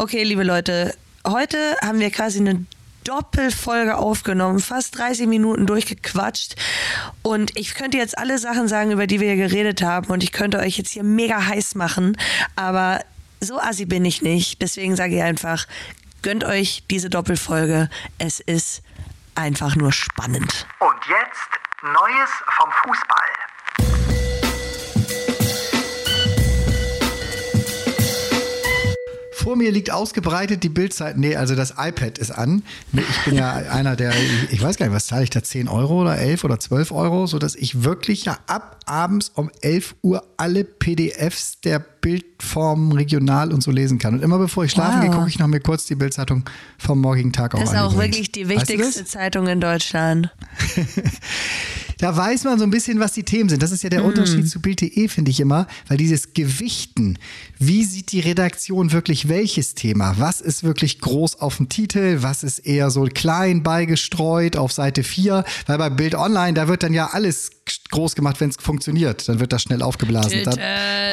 [0.00, 2.64] Okay, liebe Leute, heute haben wir quasi eine
[3.04, 6.56] Doppelfolge aufgenommen, fast 30 Minuten durchgequatscht.
[7.20, 10.06] Und ich könnte jetzt alle Sachen sagen, über die wir hier geredet haben.
[10.06, 12.16] Und ich könnte euch jetzt hier mega heiß machen.
[12.56, 13.04] Aber
[13.40, 14.62] so assi bin ich nicht.
[14.62, 15.66] Deswegen sage ich einfach,
[16.22, 17.90] gönnt euch diese Doppelfolge.
[18.16, 18.82] Es ist
[19.34, 20.66] einfach nur spannend.
[20.78, 23.49] Und jetzt Neues vom Fußball.
[29.42, 31.16] Vor mir liegt ausgebreitet die Bildzeit.
[31.16, 32.62] Nee, also das iPad ist an.
[32.92, 34.12] Ich bin ja einer der,
[34.50, 35.42] ich weiß gar nicht, was zahle ich da?
[35.42, 39.94] 10 Euro oder 11 oder 12 Euro, sodass ich wirklich ja ab abends um 11
[40.02, 44.14] Uhr alle PDFs der Bildform regional und so lesen kann.
[44.14, 45.06] Und immer bevor ich schlafen Wow.
[45.08, 46.44] gehe, gucke ich noch mir kurz die Bildzeitung
[46.78, 48.16] vom morgigen Tag auch Das ist auch übrigens.
[48.16, 49.04] wirklich die Weißt du wichtigste?
[49.06, 50.30] Zeitung in Deutschland.
[52.00, 53.62] Da weiß man so ein bisschen, was die Themen sind.
[53.62, 53.94] Das ist ja Mhm.
[53.94, 57.18] der Unterschied zu Bild.de, finde ich immer, weil dieses Gewichten,
[57.58, 60.14] wie sieht die Redaktion wirklich welches Thema?
[60.18, 62.18] Was ist wirklich groß auf dem Titel?
[62.22, 65.44] Was ist eher so klein beigestreut auf Seite 4?
[65.66, 67.50] Weil bei Bild Online, da wird dann ja alles
[67.90, 69.28] groß gemacht, wenn es funktioniert.
[69.28, 70.42] Dann wird das schnell aufgeblasen.
[70.44, 70.58] Dann,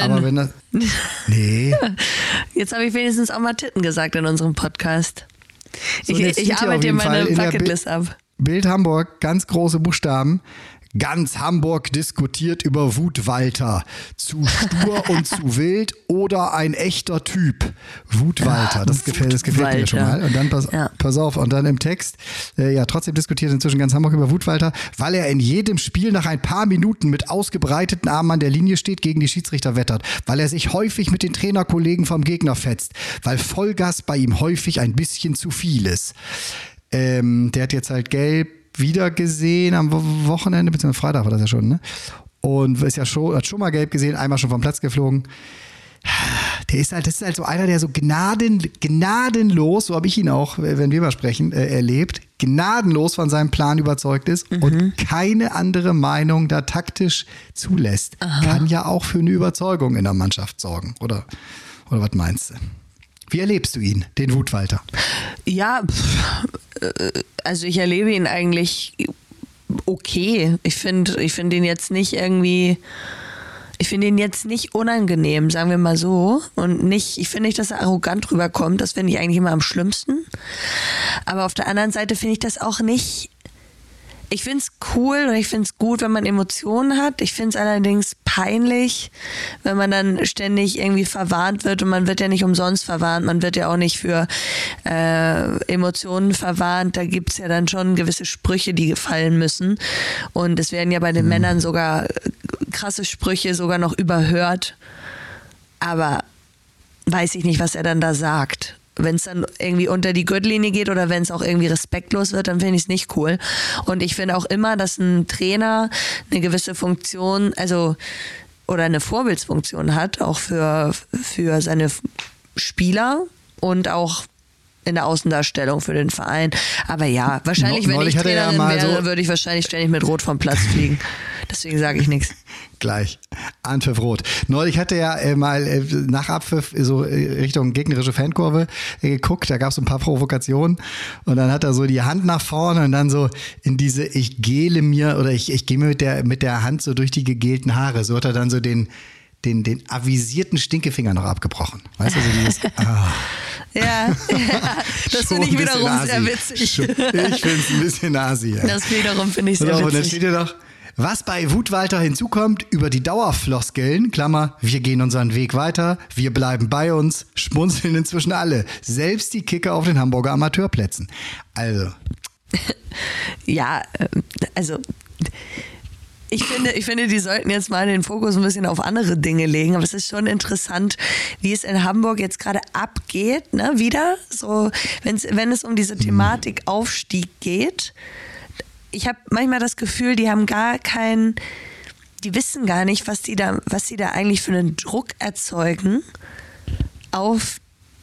[0.02, 0.50] aber wenn das.
[1.28, 1.76] Nee.
[2.54, 5.26] Jetzt habe ich wenigstens auch mal Titten gesagt in unserem Podcast.
[6.04, 8.16] So, ich ich arbeite dir meine Bucketlist ab.
[8.40, 10.42] Bild Hamburg, ganz große Buchstaben.
[11.00, 13.84] Ganz Hamburg diskutiert über Wutwalter.
[14.16, 17.74] Zu stur und zu wild oder ein echter Typ.
[18.12, 20.24] Wutwalter, das gefällt, das gefällt mir schon mal.
[20.24, 20.90] Und dann pass, Ja.
[20.98, 22.18] pass auf, und dann im Text,
[22.58, 26.26] äh, ja, trotzdem diskutiert inzwischen ganz Hamburg über Wutwalter, weil er in jedem Spiel nach
[26.26, 30.40] ein paar Minuten mit ausgebreiteten Armen an der Linie steht, gegen die Schiedsrichter wettert, weil
[30.40, 34.94] er sich häufig mit den Trainerkollegen vom Gegner fetzt, weil Vollgas bei ihm häufig ein
[34.94, 36.14] bisschen zu viel ist.
[36.92, 38.48] Ähm, der hat jetzt halt gelb
[38.80, 41.80] wieder gesehen am Wo- Wochenende, beziehungsweise Freitag war das ja schon, ne?
[42.42, 45.24] Und ist ja schon, hat schon mal gelb gesehen, einmal schon vom Platz geflogen.
[46.72, 50.18] Der ist halt, das ist halt so einer, der so gnaden, gnadenlos, so habe ich
[50.18, 54.96] ihn auch, wenn wir mal sprechen, äh, erlebt, gnadenlos von seinem Plan überzeugt ist und
[54.98, 58.18] keine andere Meinung da taktisch zulässt.
[58.20, 60.96] Kann ja auch für eine Überzeugung in der Mannschaft sorgen.
[61.02, 61.26] Oder,
[61.90, 62.54] oder was meinst du?
[63.30, 64.82] Wie erlebst du ihn, den Wutwalter?
[65.46, 65.84] Ja,
[66.82, 68.94] äh, also ich erlebe ihn eigentlich
[69.86, 70.58] okay.
[70.64, 72.78] Ich finde ich find ihn jetzt nicht irgendwie.
[73.80, 76.42] Ich finde ihn jetzt nicht unangenehm, sagen wir mal so.
[76.56, 78.82] Und nicht, ich finde nicht, dass er arrogant rüberkommt.
[78.82, 80.26] Das finde ich eigentlich immer am schlimmsten.
[81.26, 83.30] Aber auf der anderen Seite finde ich das auch nicht.
[84.30, 87.22] Ich finde es cool und ich finde es gut, wenn man Emotionen hat.
[87.22, 89.10] Ich finde es allerdings peinlich,
[89.64, 93.26] wenn man dann ständig irgendwie verwarnt wird und man wird ja nicht umsonst verwarnt.
[93.26, 94.28] Man wird ja auch nicht für
[94.86, 96.98] äh, Emotionen verwarnt.
[96.98, 99.80] Da gibt es ja dann schon gewisse Sprüche, die gefallen müssen.
[100.34, 102.10] Und es werden ja bei den Männern sogar äh,
[102.72, 104.76] krasse Sprüche sogar noch überhört.
[105.80, 106.24] Aber
[107.06, 108.77] weiß ich nicht, was er dann da sagt.
[108.98, 112.48] Wenn es dann irgendwie unter die Gürtellinie geht oder wenn es auch irgendwie respektlos wird,
[112.48, 113.38] dann finde ich es nicht cool.
[113.86, 115.90] Und ich finde auch immer, dass ein Trainer
[116.32, 117.96] eine gewisse Funktion, also
[118.68, 120.92] oder eine Vorbildsfunktion hat, auch für,
[121.22, 121.90] für seine
[122.56, 123.24] Spieler
[123.60, 124.24] und auch
[124.84, 126.50] in der Außendarstellung für den Verein.
[126.88, 130.04] Aber ja, wahrscheinlich, wenn ich er ja Trainerin wäre, so- würde ich wahrscheinlich ständig mit
[130.06, 131.00] Rot vom Platz fliegen.
[131.50, 132.34] Deswegen sage ich nichts.
[132.80, 133.20] Gleich.
[133.64, 134.22] Anpfiff rot.
[134.48, 138.68] Neulich hatte er äh, mal äh, nach Abpfiff so äh, Richtung gegnerische Fankurve
[139.02, 139.50] äh, geguckt.
[139.50, 140.78] Da gab es ein paar Provokationen.
[141.26, 143.30] Und dann hat er so die Hand nach vorne und dann so
[143.64, 146.82] in diese, ich gele mir oder ich, ich gehe mir mit der, mit der Hand
[146.82, 148.04] so durch die gegelten Haare.
[148.04, 148.90] So hat er dann so den,
[149.46, 151.82] den, den avisierten Stinkefinger noch abgebrochen.
[151.98, 153.08] Weißt du, so dieses, ah,
[153.74, 154.16] Ja,
[155.12, 156.72] das schon finde ich wiederum sehr witzig.
[156.72, 156.96] Schon- Ich
[157.42, 158.56] finde es ein bisschen asi.
[158.56, 158.68] Ja.
[158.68, 160.08] Das wiederum finde ich sehr auf, Und dann witzig.
[160.18, 160.54] steht hier noch,
[160.98, 166.70] was bei Wutwalter hinzukommt, über die Dauerfloskeln, Klammer, wir gehen unseren Weg weiter, wir bleiben
[166.70, 168.66] bei uns, schmunzeln inzwischen alle.
[168.82, 171.08] Selbst die Kicker auf den Hamburger Amateurplätzen.
[171.54, 171.92] Also,
[173.46, 174.24] Ja, ähm,
[174.56, 174.80] also
[176.30, 179.46] ich finde, ich finde, die sollten jetzt mal den Fokus ein bisschen auf andere Dinge
[179.46, 179.76] legen.
[179.76, 180.98] Aber es ist schon interessant,
[181.40, 183.72] wie es in Hamburg jetzt gerade abgeht, ne?
[183.76, 184.18] Wieder.
[184.30, 184.70] So,
[185.04, 187.94] wenn's, wenn es um diese Thematik Aufstieg geht.
[188.92, 191.36] Ich habe manchmal das Gefühl, die haben gar keinen,
[192.24, 196.02] die wissen gar nicht, was die da, was sie da eigentlich für einen Druck erzeugen
[197.12, 197.58] auf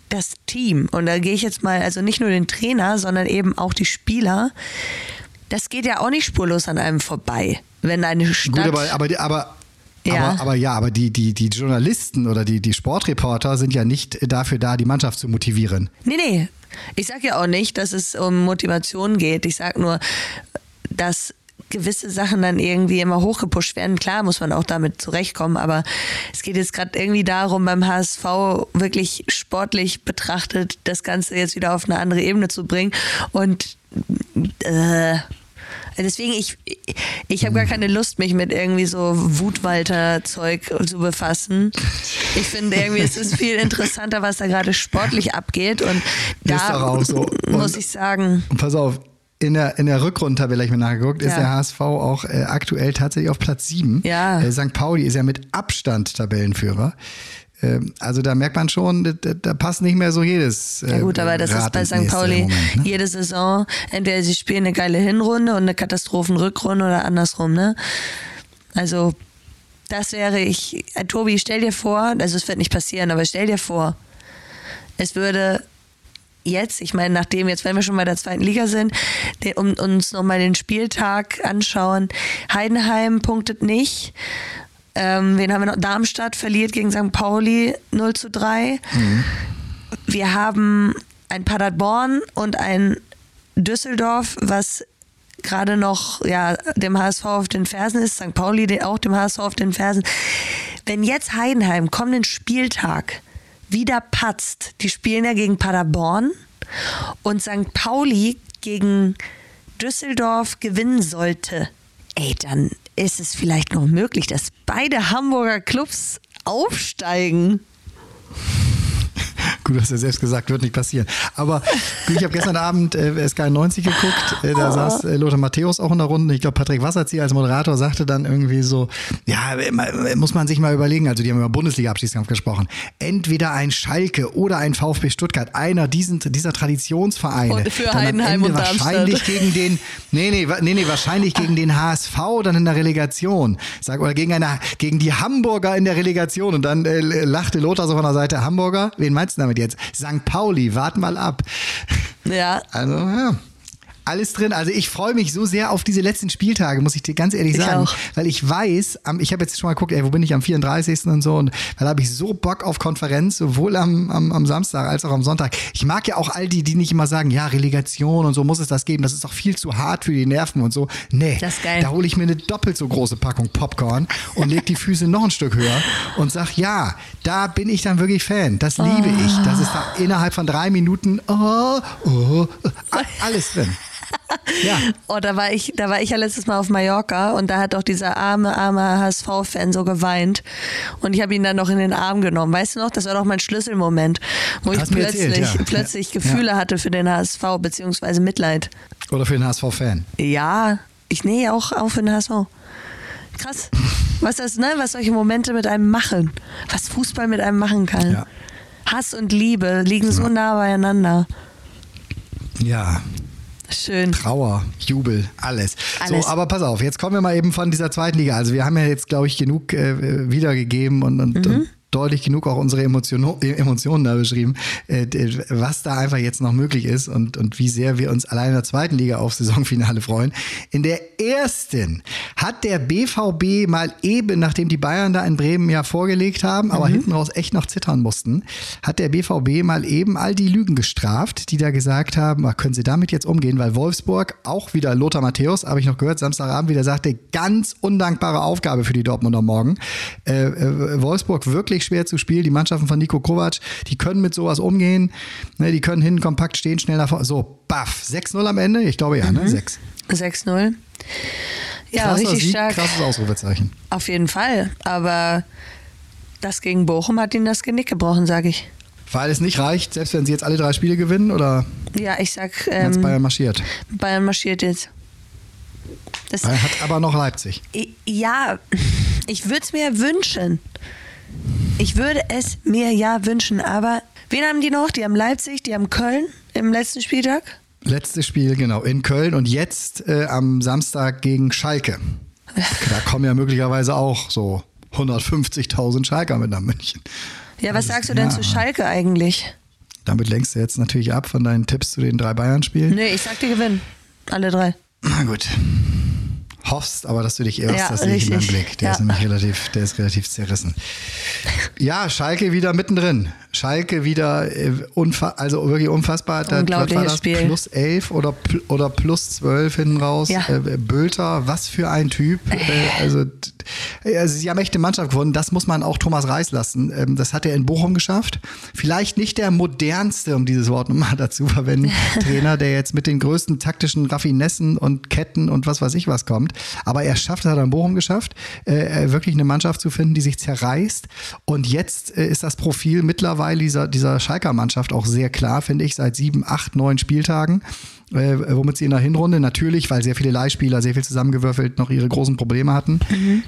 [0.08, 0.88] das Team.
[0.92, 3.84] Und da gehe ich jetzt mal, also nicht nur den Trainer, sondern eben auch die
[3.84, 4.50] Spieler.
[5.48, 8.54] Das geht ja auch nicht spurlos an einem vorbei, wenn eine Stadt.
[8.54, 9.54] gut, aber, aber, die- aber,
[10.04, 10.14] Ja.
[10.30, 14.18] aber, aber ja, aber die, die, die Journalisten oder die, die Sportreporter sind ja nicht
[14.30, 15.90] dafür da, die Mannschaft zu motivieren.
[16.04, 16.48] Nee, nee.
[16.96, 19.46] Ich sag ja auch nicht, dass es um Motivation geht.
[19.46, 20.00] Ich sag nur,
[20.90, 21.34] dass
[21.70, 23.98] gewisse Sachen dann irgendwie immer hochgepusht werden.
[23.98, 25.82] Klar muss man auch damit zurechtkommen, aber
[26.32, 28.24] es geht jetzt gerade irgendwie darum, beim HSV
[28.74, 32.92] wirklich sportlich betrachtet, das Ganze jetzt wieder auf eine andere Ebene zu bringen.
[33.32, 33.76] Und
[34.60, 35.16] äh,
[35.96, 36.58] Deswegen, ich,
[37.28, 41.70] ich habe gar keine Lust, mich mit irgendwie so Wutwalter-Zeug zu befassen.
[42.34, 45.82] Ich finde irgendwie, es ist viel interessanter, was da gerade sportlich abgeht.
[45.82, 46.02] Und
[46.42, 47.26] da so.
[47.48, 48.98] muss Und- ich sagen, pass auf,
[49.40, 51.38] in der, in der Rückrundentabelle, ich mir nachgeguckt, ist Ja.
[51.38, 54.02] der HSV auch äh, aktuell tatsächlich auf Platz 7.
[54.04, 54.40] Ja.
[54.40, 54.72] Äh, St.
[54.72, 56.94] Pauli ist ja mit Abstand Tabellenführer.
[57.62, 60.82] Ähm, also da merkt man schon, da, da- passt nicht mehr so jedes.
[60.82, 62.06] Äh, Ja gut, aber das ist Rad bei St.
[62.08, 62.82] Pauli Moment, ne?
[62.84, 63.66] jede Saison.
[63.90, 67.74] Entweder sie spielen eine geile Hinrunde und eine Katastrophenrückrunde oder andersrum, ne?
[68.74, 69.12] Also,
[69.88, 70.84] das wäre ich.
[70.96, 73.96] Äh, Tobi, stell dir vor, also es wird nicht passieren, aber stell dir vor,
[74.96, 75.62] es würde
[76.44, 78.92] jetzt, ich meine, nachdem jetzt, wenn wir schon bei der zweiten Liga sind,
[79.42, 82.08] den, um uns nochmal den Spieltag anschauen,
[82.52, 84.14] Heidenheim punktet nicht.
[84.94, 85.80] Ähm, wen haben wir noch?
[85.80, 87.10] Darmstadt verliert gegen St.
[87.10, 88.80] Pauli 0 zu 3.
[90.06, 90.94] Wir haben
[91.28, 92.96] ein Paderborn und ein
[93.56, 94.84] Düsseldorf, was
[95.42, 98.34] gerade noch ja, dem HSV auf den Fersen ist, St.
[98.34, 100.04] Pauli auch dem HSV auf den Fersen.
[100.86, 103.22] Wenn jetzt Heidenheim kommenden Spieltag
[103.68, 106.30] wieder patzt, die spielen ja gegen Paderborn
[107.22, 107.72] und St.
[107.74, 109.14] Pauli gegen
[109.80, 111.68] Düsseldorf gewinnen sollte,
[112.14, 117.60] ey, dann ist es vielleicht noch möglich, dass beide Hamburger Clubs aufsteigen.
[119.64, 121.06] Gut, du hast ja selbst gesagt, wird nicht passieren.
[121.36, 121.62] Aber
[122.08, 125.90] ich habe gestern Abend äh, SK 90 geguckt, äh, da saß äh, Lothar Matthäus auch
[125.90, 126.34] in der Runde.
[126.34, 128.88] Ich glaube, Patrick Wasserzieher als Moderator sagte dann irgendwie so,
[129.26, 129.56] ja,
[130.16, 132.68] muss man sich mal überlegen, also die haben über Bundesliga-Abstiegskampf gesprochen,
[132.98, 137.54] entweder ein Schalke oder ein VfB Stuttgart, einer diesen, dieser Traditionsvereine.
[137.54, 138.80] Und für dann Heidenheim und Darmstadt.
[138.80, 139.78] wahrscheinlich gegen den,
[140.12, 143.58] nee, nee, nee, nee, wahrscheinlich gegen den HSV dann in der Relegation.
[143.80, 146.54] Sag, oder gegen eine, gegen die Hamburger in der Relegation.
[146.54, 148.90] Und dann äh, lachte Lothar so von der Seite, Hamburger?
[148.98, 149.76] Wen meinst du damit jetzt?
[149.94, 150.24] St.
[150.24, 151.42] Pauli, wart mal ab.
[152.24, 153.34] Ja, Also, ja.
[154.06, 154.52] Alles drin.
[154.52, 157.54] Also ich freue mich so sehr auf diese letzten Spieltage, muss ich dir ganz ehrlich
[157.56, 157.84] Ich sagen.
[157.84, 157.94] auch.
[158.14, 161.06] Weil ich weiß, ich habe jetzt schon mal geguckt, ey, wo bin ich am 34.
[161.06, 161.36] und so.
[161.36, 165.10] Und weil habe ich so Bock auf Konferenz, sowohl am, am, am Samstag als auch
[165.12, 165.56] am Sonntag.
[165.72, 168.58] Ich mag ja auch all die, die nicht immer sagen, ja, Relegation und so muss
[168.58, 169.02] es das geben.
[169.02, 170.88] Das ist doch viel zu hart für die Nerven und so.
[171.10, 171.80] Nee, Das ist geil.
[171.82, 175.24] da hole ich mir eine doppelt so große Packung Popcorn und leg die Füße noch
[175.24, 175.82] ein Stück höher
[176.18, 178.58] und sag, ja, da bin ich dann wirklich Fan.
[178.58, 179.32] Das liebe ich.
[179.44, 182.46] Das ist da innerhalb von drei Minuten, oh, oh,
[182.90, 183.74] a- alles drin.
[184.64, 184.78] Ja,
[185.08, 187.74] Oh, da war ich, da war ich ja letztes Mal auf Mallorca und da hat
[187.74, 190.42] doch dieser arme, arme HSV-Fan so geweint.
[191.00, 192.52] Und ich habe ihn dann noch in den Arm genommen.
[192.52, 194.20] Weißt du noch, das war doch mein Schlüsselmoment,
[194.62, 195.64] wo ich plötzlich, erzählt, ja.
[195.64, 196.20] plötzlich Ja.
[196.20, 198.70] Gefühle hatte für den HSV, beziehungsweise Mitleid.
[199.10, 200.04] oder für den HSV-Fan.
[200.18, 200.78] Ja,
[201.08, 202.30] ich nähe auch auf für den HSV.
[203.38, 203.68] Krass.
[204.20, 206.30] Was das, ne, was solche Momente mit einem machen.
[206.70, 208.12] Was Fußball mit einem machen kann.
[208.12, 208.26] Ja.
[208.86, 211.26] Hass und Liebe liegen so nah beieinander.
[212.60, 213.00] Ja,
[213.74, 214.12] Schön.
[214.12, 215.76] Trauer, Jubel, alles.
[216.00, 216.24] Alles.
[216.24, 218.36] So, aber pass auf, jetzt kommen wir mal eben von dieser zweiten Liga.
[218.36, 222.46] Also wir haben ja jetzt, glaube ich, genug äh, wiedergegeben und, und, und deutlich genug
[222.46, 224.54] auch unsere Emotion, Emotionen da beschrieben,
[224.86, 225.06] äh,
[225.48, 228.54] was da einfach jetzt noch möglich ist und, und wie sehr wir uns allein in
[228.54, 230.32] der zweiten Liga auf Saisonfinale freuen.
[230.70, 232.02] In der ersten
[232.36, 236.88] hat der BVB mal eben, nachdem die Bayern da in Bremen ja vorgelegt haben, aber
[236.88, 238.44] hinten raus echt noch zittern mussten,
[238.82, 242.74] hat der BVB mal eben all die Lügen gestraft, die da gesagt haben, ah, können
[242.74, 246.70] Sie damit jetzt umgehen, weil Wolfsburg, auch wieder Lothar Matthäus, habe ich noch gehört, Samstagabend
[246.70, 249.76] wieder sagte, ganz undankbare Aufgabe für die Dortmunder morgen.
[250.26, 254.34] Äh, äh, Wolfsburg wirklich schwer zu spielen, die Mannschaften von Nico Kovac, die können mit
[254.34, 255.12] sowas umgehen,
[255.58, 257.24] ne, die können hinten kompakt stehen, schnell nach vorne.
[257.24, 258.82] So, baff, 6-0 am Ende?
[258.82, 259.48] Ich glaube ja, ne?
[259.48, 259.78] 6.
[260.10, 260.74] 6-0.
[261.90, 262.74] Ja, Krasser richtig Sieg, stark.
[262.74, 263.70] krasses Ausrufezeichen.
[263.90, 264.70] Auf jeden Fall.
[264.84, 265.44] Aber
[266.40, 268.68] das gegen Bochum hat ihnen das Genick gebrochen, sage ich.
[269.12, 271.64] Weil es nicht reicht, selbst wenn sie jetzt alle drei Spiele gewinnen oder
[271.98, 273.62] Ja, ich sag, ähm, Bayern marschiert?
[273.90, 274.90] Bayern marschiert jetzt.
[276.30, 277.62] Das, Bayern hat aber noch Leipzig.
[278.06, 278.58] Ja,
[279.26, 280.58] ich würde es mir wünschen.
[281.76, 284.00] Ich würde es mir ja wünschen, aber
[284.30, 284.92] wen haben die noch?
[284.92, 287.42] Die haben Leipzig, die haben Köln im letzten Spieltag.
[287.82, 291.98] Letztes Spiel, genau, in Köln und jetzt äh, am Samstag gegen Schalke.
[292.54, 294.62] Da kommen ja möglicherweise auch so
[294.92, 297.00] 150.000 Schalker mit nach München.
[297.60, 298.34] Ja, was sagst du denn ja.
[298.34, 299.54] zu Schalke eigentlich?
[300.04, 302.94] Damit lenkst du jetzt natürlich ab von deinen Tipps zu den drei Bayern-Spielen.
[302.94, 303.80] Nee, ich sag, die gewinnen.
[304.30, 304.74] Alle drei.
[305.02, 305.48] Na gut.
[306.70, 308.46] Hoffst, aber dass du dich irrst, Ja, das sehe ich in deinem.
[308.46, 308.78] Blick.
[308.78, 308.92] Der Ja.
[308.94, 310.74] ist nämlich relativ, der ist relativ zerrissen.
[311.78, 313.28] Ja, Schalke wieder mittendrin.
[313.52, 316.44] Schalke wieder äh, unfa also wirklich unfassbar.
[316.44, 317.18] Da- Unglaubliches was war das?
[317.18, 317.36] Spiel.
[317.46, 320.28] Plus 11 oder, pl- oder plus 12 hinten raus.
[320.28, 320.44] Ja.
[320.48, 322.40] Äh, Bülter, was für ein Typ.
[322.50, 322.58] Äh,
[323.00, 323.24] also,
[324.02, 325.32] t- also sie haben echt eine Mannschaft gewonnen.
[325.32, 326.92] Das muss man auch Thomas Reis lassen.
[326.96, 328.40] Ähm, das hat er in Bochum geschafft.
[328.74, 331.90] Vielleicht nicht der modernste, um dieses Wort nochmal dazu verwenden,
[332.20, 336.26] Trainer, der jetzt mit den größten taktischen Raffinessen und Ketten und was weiß ich was
[336.26, 336.52] kommt.
[336.84, 340.14] Aber er schafft, das hat er in Bochum geschafft, äh, wirklich eine Mannschaft zu finden,
[340.14, 341.08] die sich zerreißt.
[341.44, 345.84] Und jetzt äh, ist das Profil mittlerweile dieser, dieser Schalker Mannschaft auch sehr klar, finde
[345.84, 347.62] ich, seit sieben, acht, neun Spieltagen.
[348.14, 351.90] Äh, womit sie in der Hinrunde natürlich, weil sehr viele Leihspieler, sehr viel zusammengewürfelt, noch
[351.90, 353.00] ihre großen Probleme hatten.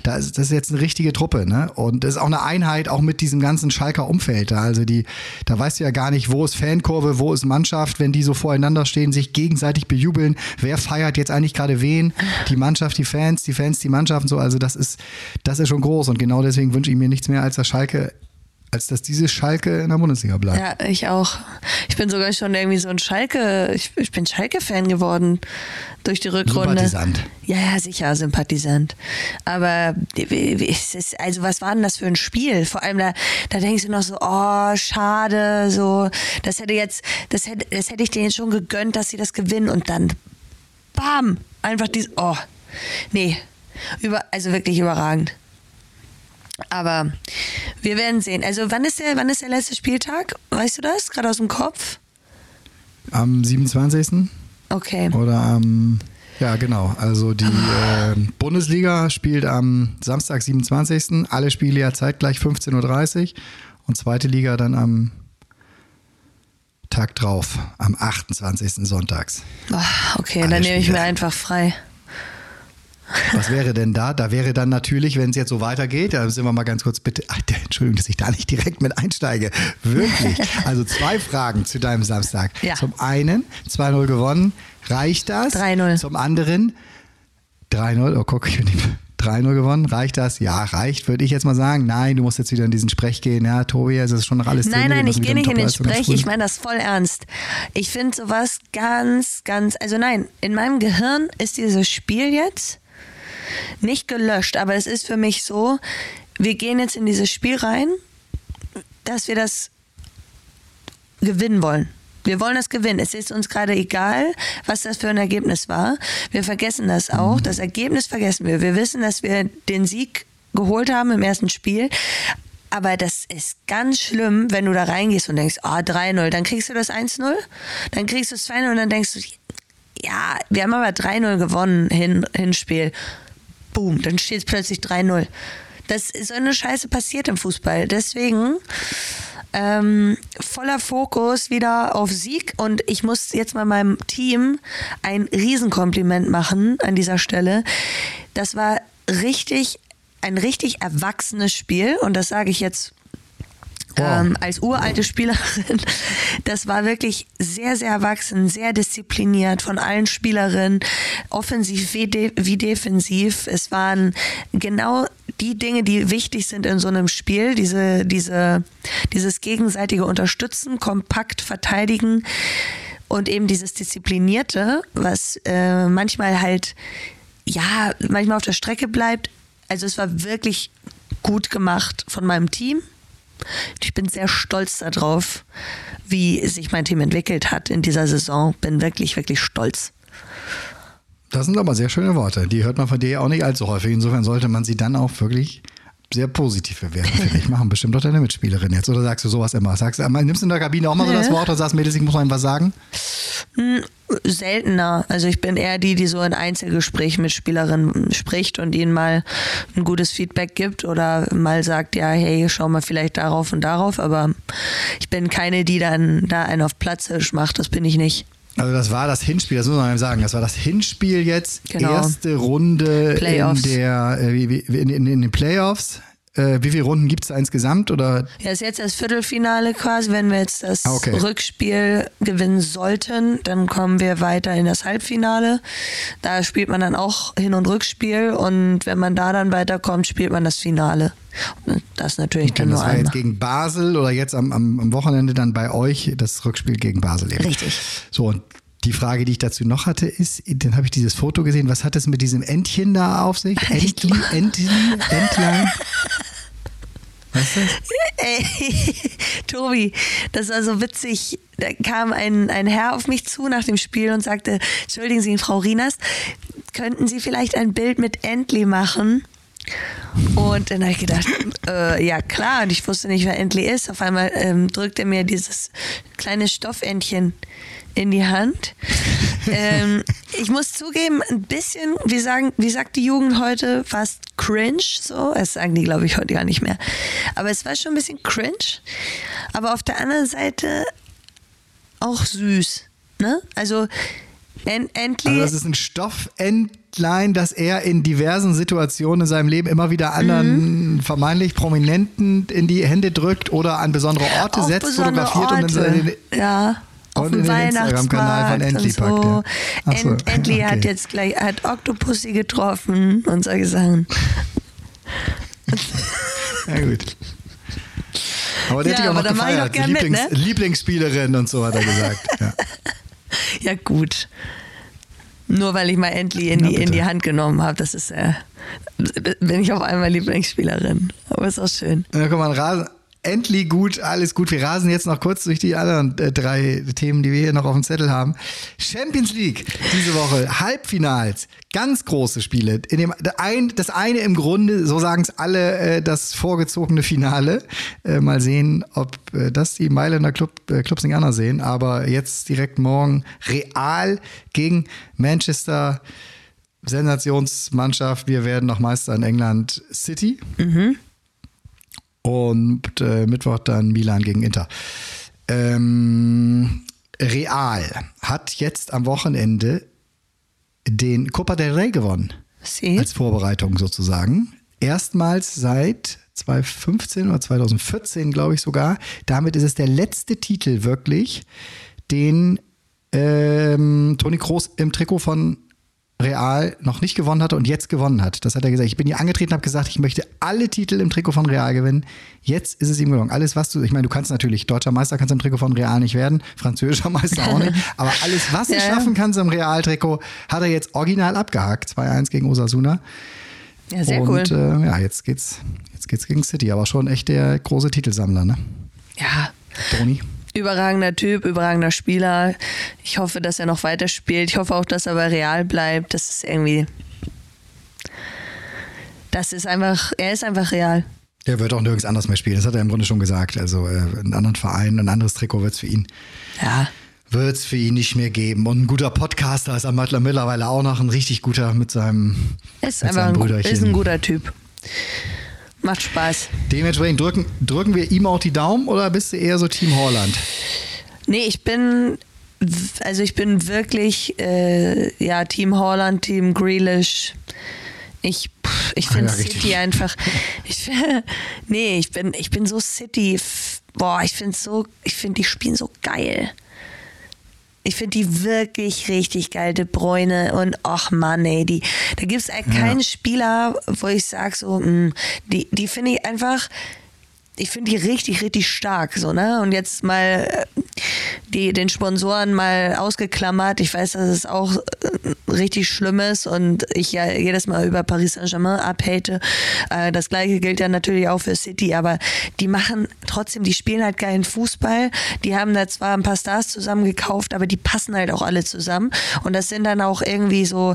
[0.02, 1.70] Da ist, das ist jetzt eine richtige Truppe, ne?
[1.75, 4.62] Und das ist auch eine Einheit, auch mit diesem ganzen Schalker Umfeld da.
[4.62, 5.04] Also die,
[5.44, 8.35] da weißt du ja gar nicht, wo ist Fankurve, wo ist Mannschaft, wenn die so
[8.35, 10.37] voreinander stehen, sich gegenseitig bejubeln.
[10.61, 12.12] Wer feiert jetzt eigentlich gerade wen?
[12.49, 14.38] Die Mannschaft, die Fans, die Fans, die Mannschaft und so.
[14.38, 14.99] Also das ist,
[15.44, 16.08] das ist schon groß.
[16.08, 18.12] Und genau deswegen wünsche ich mir nichts mehr als das Schalke,
[18.76, 20.59] als dass diese Schalke in der Bundesliga bleibt.
[20.59, 21.38] Ja, ich auch.
[21.88, 25.40] Ich bin sogar schon irgendwie so ein Schalke, ich, ich bin Schalke-Fan geworden
[26.04, 26.87] durch die Rückrunde.
[26.87, 27.25] Sympathisant.
[27.47, 28.95] Ja, ja, sicher, Sympathisant.
[29.47, 32.66] Aber ist also was war denn das für ein Spiel?
[32.66, 33.14] Vor allem da,
[33.49, 36.11] da denkst du noch so, oh, schade, so,
[36.42, 39.33] das hätte jetzt, das hätte, das hätte ich denen jetzt schon gegönnt, dass sie das
[39.33, 40.12] gewinnen und dann,
[40.92, 42.37] bam, einfach dieses, oh,
[43.12, 43.38] nee,
[44.00, 45.35] über, also wirklich überragend.
[46.70, 47.12] Aber
[47.82, 48.42] wir werden sehen.
[48.44, 50.34] Also wann ist der, wann ist der letzte Spieltag?
[50.50, 51.10] Weißt du das?
[51.10, 51.98] Gerade aus dem Kopf?
[53.10, 54.28] Am 27.
[54.68, 55.10] Okay.
[55.10, 55.98] Oder am,
[56.40, 61.30] ja genau, also die äh, Bundesliga spielt am Samstag, 27.
[61.30, 63.40] Alle Spiele ja zeitgleich 15.30 Uhr
[63.86, 65.12] und zweite Liga dann am
[66.90, 68.86] Tag drauf, am 28.
[68.86, 69.42] sonntags.
[69.72, 69.84] Ah,
[70.18, 71.75] okay, Alle dann nehme ich mir einfach frei.
[73.32, 74.14] Was wäre denn da?
[74.14, 77.00] Da wäre dann natürlich, wenn es jetzt so weitergeht, da sind wir mal ganz kurz
[77.00, 79.50] bitte, Ach, Entschuldigung, dass ich da nicht direkt mit einsteige.
[79.82, 80.36] Wirklich.
[80.64, 82.50] Also zwei Fragen zu deinem Samstag.
[82.62, 82.75] Ja.
[82.75, 84.52] Zum einen 2-0 gewonnen.
[84.88, 85.54] Reicht das?
[85.54, 85.96] 3-0.
[85.98, 86.75] Zum anderen
[87.72, 88.16] 3-0.
[88.16, 88.88] Oh, guck, ich bin nicht.
[89.20, 89.86] 3-0 gewonnen.
[89.86, 90.38] Reicht das?
[90.38, 91.86] Ja, reicht, würde ich jetzt mal sagen.
[91.86, 93.44] Nein, du musst jetzt wieder in diesen Sprech gehen.
[93.44, 94.80] Ja, Tobi, es ist schon noch alles drin.
[94.80, 97.26] Nein, Wir nein, ich gehe nicht in den Sprech, ich meine das voll ernst.
[97.75, 102.78] Ich finde sowas ganz, ganz, also nein, in meinem Gehirn ist dieses Spiel jetzt
[103.80, 105.78] nicht gelöscht, aber es ist für mich so,
[106.38, 107.88] wir gehen jetzt in dieses Spiel rein,
[109.04, 109.70] dass wir das
[111.20, 111.88] gewinnen wollen.
[112.24, 112.98] Wir wollen das gewinnen.
[112.98, 114.32] Es ist uns gerade egal,
[114.66, 115.96] was das für ein Ergebnis war.
[116.32, 117.40] Wir vergessen das auch.
[117.40, 118.60] Das Ergebnis vergessen wir.
[118.60, 121.88] Wir wissen, dass wir den Sieg geholt haben im ersten Spiel.
[122.70, 126.68] Aber das ist ganz schlimm, wenn du da reingehst und denkst, ah, 3-0, dann kriegst
[126.68, 127.32] du das 1-0,
[127.92, 129.20] dann kriegst du das 2-0 und dann denkst du,
[130.02, 132.90] ja, wir haben aber 3-0 gewonnen, hin, Hinspiel.
[133.76, 135.26] Boom, dann steht es plötzlich 3-0.
[135.88, 137.87] Das ist so eine Scheiße passiert im Fußball.
[137.87, 138.56] Deswegen
[139.52, 144.59] ähm, voller Fokus wieder auf Sieg und ich muss jetzt mal meinem Team
[145.02, 147.64] ein Riesenkompliment machen an dieser Stelle.
[148.33, 148.80] Das war
[149.11, 149.78] richtig,
[150.23, 152.95] ein richtig erwachsenes Spiel und das sage ich jetzt
[153.96, 154.20] Wow.
[154.20, 155.80] ähm, als uralte Spielerin.
[156.44, 160.80] Das war wirklich sehr, sehr erwachsen, sehr diszipliniert von allen Spielerinnen,
[161.30, 163.46] offensiv wie, de wie defensiv.
[163.46, 164.14] Es waren
[164.52, 165.06] genau
[165.40, 168.64] die Dinge, die wichtig sind in so einem Spiel, diese, diese,
[169.12, 172.24] dieses gegenseitige Unterstützen, kompakt verteidigen
[173.08, 176.74] und eben dieses Disziplinierte, was äh, manchmal halt,
[177.44, 179.30] ja, manchmal auf der Strecke bleibt.
[179.68, 180.70] Also es war wirklich
[181.22, 182.82] gut gemacht von meinem Team.
[183.83, 185.45] Ich bin sehr stolz darauf,
[186.07, 188.55] wie sich mein Team entwickelt hat in dieser Saison.
[188.61, 189.93] Bin wirklich, wirklich stolz.
[191.31, 192.47] Das sind aber sehr schöne Worte.
[192.47, 193.93] Die hört man von dir auch nicht allzu häufig.
[193.93, 195.62] Insofern sollte man sie dann auch wirklich
[196.12, 197.48] sehr positiv bewerten, finde ich.
[197.48, 198.88] Machen bestimmt doch deine Mitspielerin jetzt.
[198.88, 199.76] Oder sagst du sowas immer?
[199.76, 201.94] Sagst du, nimmst du in der Kabine auch mal so das Wort und sagst, Mädels,
[201.94, 202.72] ich muss mal was sagen?
[204.22, 205.04] Seltener.
[205.08, 209.25] Also ich bin eher die, die so in Einzelgesprächen mit Spielerinnen spricht und ihnen mal
[209.75, 213.98] ein gutes Feedback gibt oder mal sagt, ja, hey, schau mal vielleicht darauf und darauf.
[213.98, 214.30] Aber
[215.00, 217.58] ich bin keine, die dann da einen auf Platzisch macht.
[217.58, 218.26] Das bin ich nicht.
[218.56, 220.22] Also das war das Hinspiel, das muss man sagen.
[220.22, 221.92] Das war das Hinspiel jetzt, Genau.
[221.92, 223.64] erste Runde Playoffs.
[223.66, 226.00] in, der, äh, in, in, in den Playoffs.
[226.37, 227.90] Äh, wie viele Runden gibt es da insgesamt?
[227.90, 230.11] Oder Ja, ist jetzt das Viertelfinale quasi.
[230.11, 231.16] Wenn wir jetzt das Ah, okay.
[231.19, 235.61] Rückspiel gewinnen sollten, dann kommen wir weiter in das Halbfinale.
[236.23, 240.33] Da spielt man dann auch Hin- und Rückspiel und wenn man da dann weiterkommt, spielt
[240.33, 241.12] man das Finale.
[241.97, 243.12] Das natürlich dann das nur war jetzt einmal.
[243.12, 247.33] gegen Basel oder jetzt am, am, am Wochenende dann bei euch das Rückspiel gegen Basel
[247.33, 247.45] eben.
[247.45, 247.78] Richtig.
[248.11, 248.43] So, und
[248.85, 251.83] Die Frage, die ich dazu noch hatte, ist, dann habe ich dieses Foto gesehen, was
[251.83, 253.59] hat es mit diesem Entchen da auf sich?
[253.69, 254.69] Entli, Entli,
[255.11, 255.66] Entlein?
[257.37, 257.90] Was ist das?
[258.16, 258.95] Ey,
[259.47, 259.93] Tobi,
[260.33, 261.38] das war so witzig.
[261.59, 265.37] Da kam ein, ein Herr auf mich zu nach dem Spiel und sagte, entschuldigen Sie,
[265.37, 265.99] Frau Rinas,
[266.73, 269.25] könnten Sie vielleicht ein Bild mit Entli machen?
[270.35, 271.26] Und dann habe ich gedacht,
[271.69, 273.90] äh, ja klar, und ich wusste nicht, wer Entli ist.
[273.90, 275.71] Auf einmal ähm, drückt er mir dieses
[276.16, 277.35] kleine Stoffentchen
[277.96, 278.74] in die Hand.
[279.50, 280.04] ähm,
[280.40, 285.32] ich muss zugeben, ein bisschen, wie, sagen, wie sagt die Jugend heute, fast cringe, so.
[285.34, 286.78] Das sagen die, glaube ich, heute gar nicht mehr.
[287.34, 288.52] Aber es war schon ein bisschen cringe.
[289.52, 290.84] Aber auf der anderen Seite
[292.00, 292.82] auch süß.
[293.20, 293.40] Ne?
[293.54, 293.88] Also,
[294.66, 295.32] en endlich.
[295.32, 300.12] Also das ist ein Stoffentlein, das er in diversen Situationen in seinem Leben immer wieder
[300.12, 301.00] anderen Mhm.
[301.00, 305.70] vermeintlich Prominenten in die Hände drückt oder an besondere Orte auf setzt, besondere fotografiert und
[305.70, 306.16] in Orte.
[306.30, 306.82] seine, ja.
[307.16, 309.02] Auf und dem Instagram-Kanal von Weihnachtsmarkt Entli und so.
[309.02, 309.46] packt,
[309.87, 309.96] ja.
[310.02, 310.88] So, Ent, Entli hat okay.
[310.88, 314.06] jetzt gleich, hat Octopussy getroffen und solche Sachen.
[316.68, 317.16] Ja, gut.
[318.70, 319.68] Aber der Ja, hat dich auch noch da gefeiert.
[319.68, 320.37] auch gern mit, Lieblings, ne?
[320.37, 322.26] Lieblingsspielerin und so hat er gesagt.
[322.40, 322.52] Ja.
[323.61, 324.28] Ja, gut.
[325.49, 328.32] Nur weil ich mal Entli in, die, in die Hand genommen habe, das ist äh,
[329.40, 331.12] bin ich auf einmal Lieblingsspielerin.
[331.30, 332.04] Aber ist auch schön.
[332.11, 332.88] Dann kommt man rasen.
[333.26, 334.52] Endlich gut, alles gut.
[334.52, 337.64] Wir rasen jetzt noch kurz durch die anderen äh, drei Themen, die wir hier noch
[337.64, 338.37] auf dem Zettel haben.
[338.78, 342.80] Champions League diese Woche, Halbfinals, ganz große Spiele.
[342.88, 347.64] In dem, ein, das eine im Grunde, so sagen es alle, äh, das vorgezogene Finale.
[348.04, 351.61] Äh, mal sehen, ob äh, das die Mailänder Club, äh, Clubs nicht anders sehen.
[351.61, 354.21] Aber jetzt direkt morgen Real
[354.52, 354.85] gegen
[355.16, 356.00] Manchester.
[356.88, 358.28] Sensationsmannschaft.
[358.28, 360.38] Wir werden noch Meister in England City.
[362.26, 364.66] Und äh, Mittwoch dann Milan gegen Inter.
[365.47, 366.83] Ähm,
[367.21, 367.85] Real
[368.21, 369.87] hat jetzt am Wochenende
[370.88, 372.33] den Copa del Rey gewonnen.
[372.62, 372.99] Sie?
[372.99, 374.52] Als Vorbereitung sozusagen.
[374.80, 378.99] Erstmals seit 2015 oder 2014, glaube ich sogar.
[379.26, 381.42] Damit ist es der letzte Titel wirklich,
[382.11, 382.59] den
[383.12, 385.59] ähm, Toni Kroos im Trikot von
[386.20, 388.44] Real noch nicht gewonnen hatte und jetzt gewonnen hat.
[388.46, 388.87] Das hat er gesagt.
[388.87, 392.07] Ich bin hier angetreten, habe gesagt, ich möchte alle Titel im Trikot von Real gewinnen.
[392.42, 393.31] Jetzt ist es ihm gelungen.
[393.31, 395.74] Alles, was du, ich meine, du kannst natürlich, deutscher Meister kannst du im Trikot von
[395.74, 398.94] Real nicht werden, französischer Meister auch nicht, aber alles, was du Ja, ja.
[398.94, 401.90] schaffen kannst im Real-Trikot, hat er jetzt original abgehakt.
[401.90, 403.00] 2-1 gegen Osasuna.
[403.92, 404.38] Ja, sehr cool.
[404.40, 405.61] und äh, ja, jetzt geht's,
[405.92, 408.57] jetzt geht's gegen City, aber schon echt der große Titelsammler, ne?
[409.18, 409.50] ja,
[409.96, 410.20] Toni.
[410.57, 412.55] Überragender Typ, überragender Spieler.
[413.05, 414.51] Ich hoffe, dass er noch weiter spielt.
[414.51, 416.14] Ich hoffe auch, dass er bei Real bleibt.
[416.14, 416.87] Das ist irgendwie.
[419.31, 421.05] Das ist einfach, er ist einfach real.
[421.45, 422.57] Er wird auch nirgends anders mehr spielen.
[422.57, 423.59] Das hat er im Grunde schon gesagt.
[423.59, 426.07] Also äh, einen anderen Verein, ein anderes Trikot wird's für ihn
[426.62, 426.88] Ja.
[427.31, 428.66] wird's für ihn nicht mehr geben.
[428.66, 432.35] Und ein guter Podcaster ist er mittlerweile auch noch ein richtig guter mit seinem,
[432.81, 433.71] Ist mit einfach seinem ein, Brüderchen.
[433.73, 434.53] ist ein guter Typ.
[435.82, 436.48] Macht Spaß.
[436.72, 440.34] Dementsprechend drücken, drücken wir ihm auch die Daumen oder bist du eher so Team Holland?
[441.26, 442.18] Nee, ich bin,
[443.00, 447.34] also ich bin wirklich, äh, ja, Team Holland, Team Grealish.
[448.22, 448.50] Ich,
[448.94, 449.62] ich finde Ah ja, richtig.
[449.62, 450.16] City einfach,
[450.64, 450.90] ich,
[451.68, 453.38] nee, ich bin, ich bin so City,
[453.94, 456.50] boah, ich finde so, ich finde die spielen so geil.
[457.87, 461.83] Ich finde die wirklich richtig geil, De Bruyne und ach Mann, ey, die,
[462.16, 465.12] da gibt es keinen Spieler, wo ich sage so, mh,
[465.46, 466.68] die, die finde ich einfach,
[467.59, 469.61] ich finde die richtig, richtig stark, so, ne?
[469.62, 470.81] Und jetzt mal äh,
[471.49, 473.81] die, den Sponsoren mal ausgeklammert.
[473.81, 478.03] Ich weiß, dass es auch äh, richtig schlimm ist und ich ja jedes Mal über
[478.03, 479.40] Paris Saint-Germain abhate.
[479.88, 482.19] Äh, das gleiche gilt ja natürlich auch für City, aber
[482.61, 485.11] die machen trotzdem, die spielen halt geilen Fußball.
[485.45, 488.64] Die haben da zwar ein paar Stars zusammen gekauft, aber die passen halt auch alle
[488.64, 489.11] zusammen.
[489.45, 490.95] Und das sind dann auch irgendwie so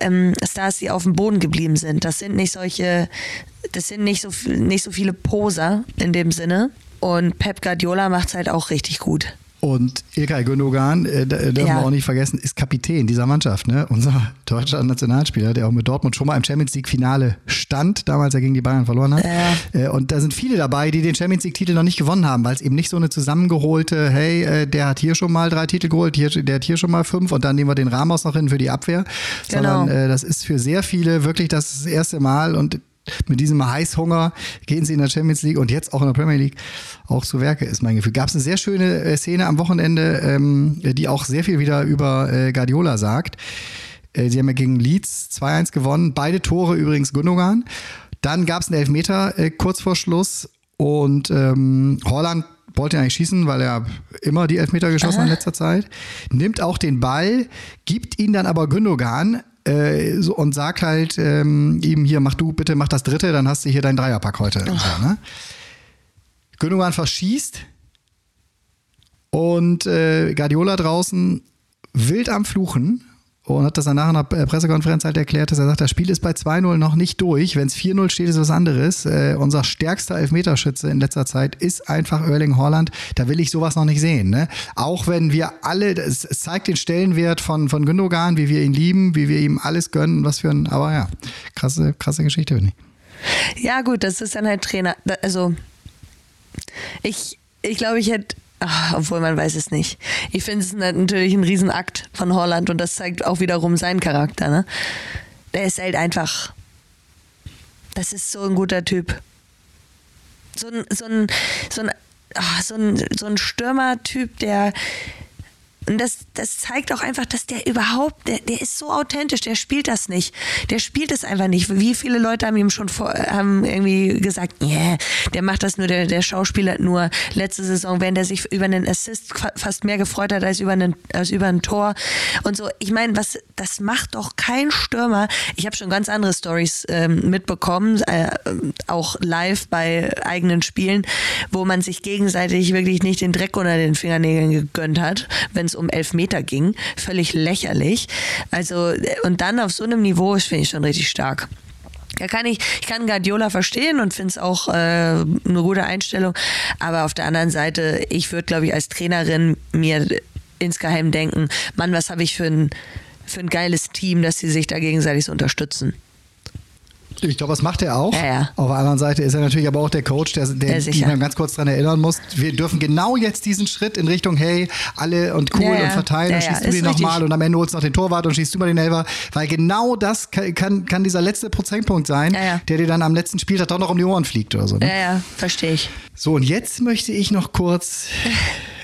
[0.00, 2.04] ähm, Stars, die auf dem Boden geblieben sind.
[2.04, 3.08] Das sind nicht solche
[3.72, 6.70] das sind nicht so, nicht so viele Poser in dem Sinne.
[7.00, 9.26] Und Pep Guardiola macht es halt auch richtig gut.
[9.60, 11.80] Und Ilkay Gündogan, äh, äh, dürfen Ja.
[11.80, 13.68] wir auch nicht vergessen, ist Kapitän dieser Mannschaft.
[13.68, 13.86] Ne?
[13.90, 18.40] Unser deutscher Nationalspieler, der auch mit Dortmund schon mal im Champions League-Finale stand, damals er
[18.40, 19.24] gegen die Bayern verloren hat.
[19.72, 22.54] Äh, und da sind viele dabei, die den Champions League-Titel noch nicht gewonnen haben, weil
[22.54, 25.88] es eben nicht so eine zusammengeholte, hey, äh, der hat hier schon mal drei Titel
[25.88, 28.36] geholt, hier, der hat hier schon mal fünf und dann nehmen wir den Ramos noch
[28.36, 29.04] hin für die Abwehr.
[29.50, 29.80] Genau.
[29.80, 32.80] Sondern äh, das ist für sehr viele wirklich das erste Mal und
[33.28, 34.32] mit diesem Heißhunger
[34.66, 36.56] gehen sie in der Champions League und jetzt auch in der Premier League
[37.06, 38.12] auch zu Werke, ist mein Gefühl.
[38.12, 41.82] Gab es eine sehr schöne äh, Szene am Wochenende, ähm, die auch sehr viel wieder
[41.82, 43.36] über äh, Guardiola sagt.
[44.12, 47.64] Äh, sie haben ja gegen Leeds 2-1 gewonnen, beide Tore übrigens Gundogan.
[48.20, 53.14] Dann gab es einen Elfmeter äh, kurz vor Schluss und ähm, Holland wollte ihn eigentlich
[53.14, 53.86] schießen, weil er
[54.22, 55.88] immer die Elfmeter geschossen hat in letzter Zeit.
[56.32, 57.46] Nimmt auch den Ball,
[57.84, 62.52] gibt ihn dann aber Gündogan äh, so, und sagt halt ähm, ihm hier, mach du
[62.52, 64.60] bitte, mach das dritte, dann hast du hier deinen Dreierpack heute.
[64.60, 65.18] Und So, ne?
[66.58, 67.60] Gündogan verschießt
[69.30, 71.42] und äh, Guardiola draußen
[71.94, 73.04] wild am Fluchen
[73.56, 76.20] und hat das danach in der Pressekonferenz halt erklärt, dass er sagt, das Spiel ist
[76.20, 77.56] bei 2-0 noch nicht durch.
[77.56, 79.06] Wenn es 4-0 steht, ist was anderes.
[79.06, 82.90] Äh, unser stärkster Elfmeterschütze in letzter Zeit ist einfach Erling Haaland.
[83.14, 84.30] Da will ich sowas noch nicht sehen.
[84.30, 84.48] Ne?
[84.76, 89.14] Auch wenn wir alle, es zeigt den Stellenwert von, von Gündogan, wie wir ihn lieben,
[89.14, 91.08] wie wir ihm alles gönnen, was für ein, aber ja,
[91.54, 93.62] krasse, krasse Geschichte, finde ich.
[93.62, 94.96] Ja, gut, das ist dann halt Trainer.
[95.22, 95.54] Also,
[97.02, 99.98] ich, ich glaube, ich hätte Ach, obwohl man weiß es nicht.
[100.32, 104.48] Ich finde es natürlich ein Riesenakt von Holland und das zeigt auch wiederum seinen Charakter.
[104.48, 104.66] Ne?
[105.54, 106.52] Der ist halt einfach.
[107.94, 109.20] Das ist so ein guter Typ.
[110.56, 111.26] So ein, so ein,
[111.70, 111.90] so ein,
[112.34, 114.74] ach, so ein, so ein Stürmertyp, der
[115.90, 119.56] und das, das zeigt auch einfach, dass der überhaupt, der, der ist so authentisch, der
[119.56, 120.32] spielt das nicht.
[120.70, 121.80] Der spielt es einfach nicht.
[121.80, 124.98] Wie viele Leute haben ihm schon vor, haben irgendwie gesagt, yeah,
[125.34, 127.10] der macht das nur, der, der Schauspieler nur.
[127.34, 130.94] Letzte Saison, wenn der sich über einen Assist fast mehr gefreut hat als über einen,
[131.12, 131.94] als über ein Tor.
[132.44, 135.26] Und so, ich meine, was, das macht doch kein Stürmer.
[135.56, 138.30] Ich habe schon ganz andere Stories ähm, mitbekommen, äh,
[138.86, 141.04] auch live bei eigenen Spielen,
[141.50, 145.79] wo man sich gegenseitig wirklich nicht den Dreck unter den Fingernägeln gegönnt hat, wenn es
[145.80, 146.74] um elf Meter ging.
[146.96, 148.06] Völlig lächerlich.
[148.50, 148.92] Also,
[149.24, 151.48] und dann auf so einem Niveau, finde ich schon richtig stark.
[152.18, 156.34] Da kann ich, ich kann Guardiola verstehen und finde es auch äh, eine gute Einstellung.
[156.78, 160.06] Aber auf der anderen Seite, ich würde, glaube ich, als Trainerin mir
[160.58, 162.70] insgeheim denken, Mann, was habe ich für ein,
[163.24, 165.94] für ein geiles Team, dass sie sich da gegenseitig so unterstützen.
[167.22, 168.12] Ich glaube, das macht er auch.
[168.14, 168.50] Ja, ja.
[168.56, 171.12] Auf der anderen Seite ist er natürlich aber auch der Coach, der, der sicher.
[171.12, 172.18] ihn ganz kurz daran erinnern muss.
[172.34, 176.34] Wir dürfen genau jetzt diesen Schritt in Richtung, hey, alle und cool Ja, und verteilen
[176.34, 178.54] und schießt du den nochmal und am Ende holst du noch den Torwart und schießt
[178.54, 179.04] du mal den Elfer.
[179.32, 182.36] Weil genau das kann, kann, kann dieser letzte Prozentpunkt sein,
[182.68, 184.76] der dir dann am letzten Spieltag doch noch um die Ohren fliegt oder so.
[184.76, 184.88] Ne?
[184.88, 185.90] Ja, ja, verstehe ich.
[186.22, 188.08] So, und jetzt möchte ich noch kurz,